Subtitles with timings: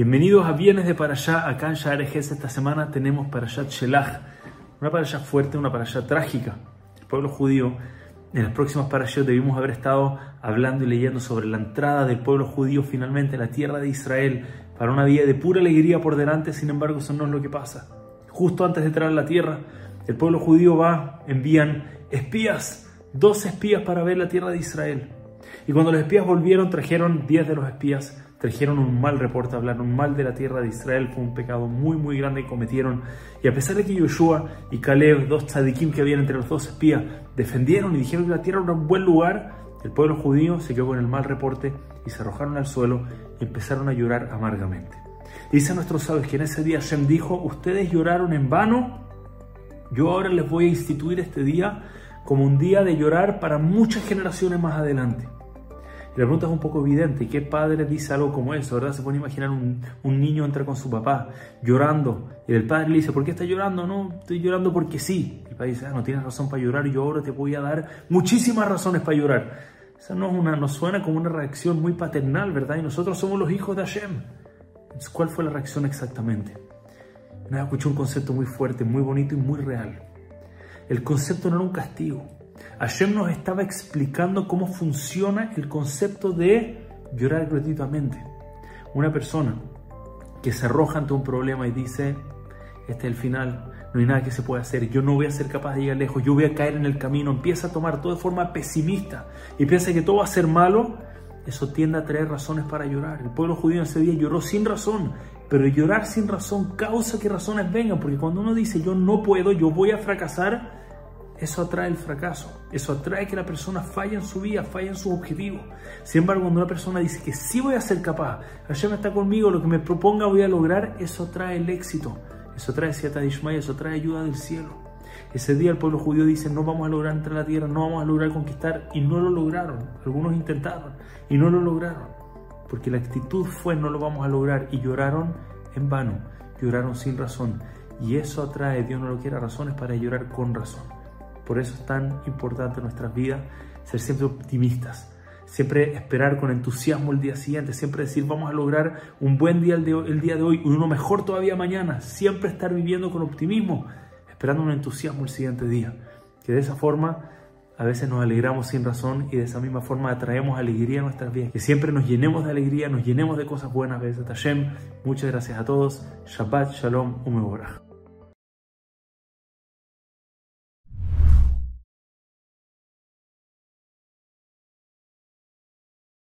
[0.00, 1.46] Bienvenidos a Viernes de Parashá.
[1.46, 4.22] Acá en Sha'ar esta semana tenemos Parashat Shelach,
[4.80, 6.56] una Parashá fuerte, una Parashá trágica.
[6.98, 7.76] El pueblo judío,
[8.32, 12.46] en las próximas Parashot debimos haber estado hablando y leyendo sobre la entrada del pueblo
[12.46, 14.46] judío finalmente a la tierra de Israel
[14.78, 17.50] para una vida de pura alegría por delante, sin embargo eso no es lo que
[17.50, 17.90] pasa.
[18.30, 19.58] Justo antes de entrar a la tierra,
[20.08, 25.10] el pueblo judío va, envían espías, dos espías para ver la tierra de Israel.
[25.66, 29.94] Y cuando los espías volvieron, trajeron diez de los espías trajeron un mal reporte, hablaron
[29.94, 33.02] mal de la tierra de Israel, fue un pecado muy muy grande que cometieron.
[33.42, 36.66] Y a pesar de que Yoshua y Caleb, dos tzadikim que habían entre los dos
[36.66, 37.02] espías,
[37.36, 40.86] defendieron y dijeron que la tierra era un buen lugar, el pueblo judío se quedó
[40.86, 41.72] con el mal reporte
[42.06, 43.02] y se arrojaron al suelo
[43.38, 44.96] y empezaron a llorar amargamente.
[45.52, 49.00] Dice nuestros sabios que en ese día Shem dijo, ustedes lloraron en vano,
[49.92, 51.82] yo ahora les voy a instituir este día
[52.24, 55.28] como un día de llorar para muchas generaciones más adelante.
[56.20, 57.26] La pregunta es un poco evidente.
[57.28, 58.74] ¿Qué padre dice algo como eso?
[58.74, 58.92] ¿Verdad?
[58.92, 61.30] Se pone a imaginar un, un niño entra con su papá
[61.62, 63.86] llorando y el padre le dice, ¿por qué está llorando?
[63.86, 65.42] No, estoy llorando porque sí.
[65.48, 68.04] El padre dice, ah, no tienes razón para llorar, yo ahora te voy a dar
[68.10, 69.60] muchísimas razones para llorar.
[69.98, 72.76] Esa no es una, nos suena como una reacción muy paternal, ¿verdad?
[72.76, 74.10] Y nosotros somos los hijos de Hashem.
[74.82, 76.52] Entonces, ¿cuál fue la reacción exactamente?
[77.48, 80.02] Me escuché un concepto muy fuerte, muy bonito y muy real.
[80.86, 82.39] El concepto no era un castigo.
[82.78, 88.22] Hashem nos estaba explicando cómo funciona el concepto de llorar gratuitamente.
[88.94, 89.54] Una persona
[90.42, 92.16] que se arroja ante un problema y dice,
[92.88, 95.30] este es el final, no hay nada que se pueda hacer, yo no voy a
[95.30, 98.00] ser capaz de llegar lejos, yo voy a caer en el camino, empieza a tomar
[98.00, 100.98] todo de forma pesimista y piensa que todo va a ser malo,
[101.46, 103.20] eso tiende a traer razones para llorar.
[103.22, 105.12] El pueblo judío en ese día lloró sin razón,
[105.48, 109.52] pero llorar sin razón causa que razones vengan, porque cuando uno dice yo no puedo,
[109.52, 110.80] yo voy a fracasar,
[111.40, 114.94] eso atrae el fracaso, eso atrae que la persona falle en su vida, falle en
[114.94, 115.58] su objetivo.
[116.04, 119.50] Sin embargo, cuando una persona dice que sí voy a ser capaz, Hashem está conmigo,
[119.50, 122.18] lo que me proponga voy a lograr, eso trae el éxito,
[122.54, 124.90] eso trae Siata Ishmael, eso trae ayuda del cielo.
[125.32, 127.82] Ese día el pueblo judío dice, no vamos a lograr entrar a la tierra, no
[127.86, 129.88] vamos a lograr conquistar, y no lo lograron.
[130.04, 130.92] Algunos intentaron
[131.30, 132.08] y no lo lograron,
[132.68, 135.32] porque la actitud fue, no lo vamos a lograr, y lloraron
[135.74, 136.18] en vano,
[136.60, 137.62] lloraron sin razón.
[137.98, 140.99] Y eso atrae, Dios no lo quiera, razones para llorar con razón.
[141.50, 143.40] Por eso es tan importante en nuestras vidas
[143.82, 145.12] ser siempre optimistas,
[145.46, 149.74] siempre esperar con entusiasmo el día siguiente, siempre decir vamos a lograr un buen día
[149.74, 149.84] el,
[150.20, 153.88] día de hoy, uno mejor todavía mañana, siempre estar viviendo con optimismo,
[154.28, 155.92] esperando un entusiasmo el siguiente día.
[156.44, 157.30] Que de esa forma
[157.76, 161.32] a veces nos alegramos sin razón y de esa misma forma atraemos alegría a nuestras
[161.32, 161.50] vidas.
[161.50, 164.00] Que siempre nos llenemos de alegría, nos llenemos de cosas buenas.
[164.28, 164.72] Hashem.
[165.04, 166.06] Muchas gracias a todos.
[166.26, 167.89] Shabbat Shalom Umeborah.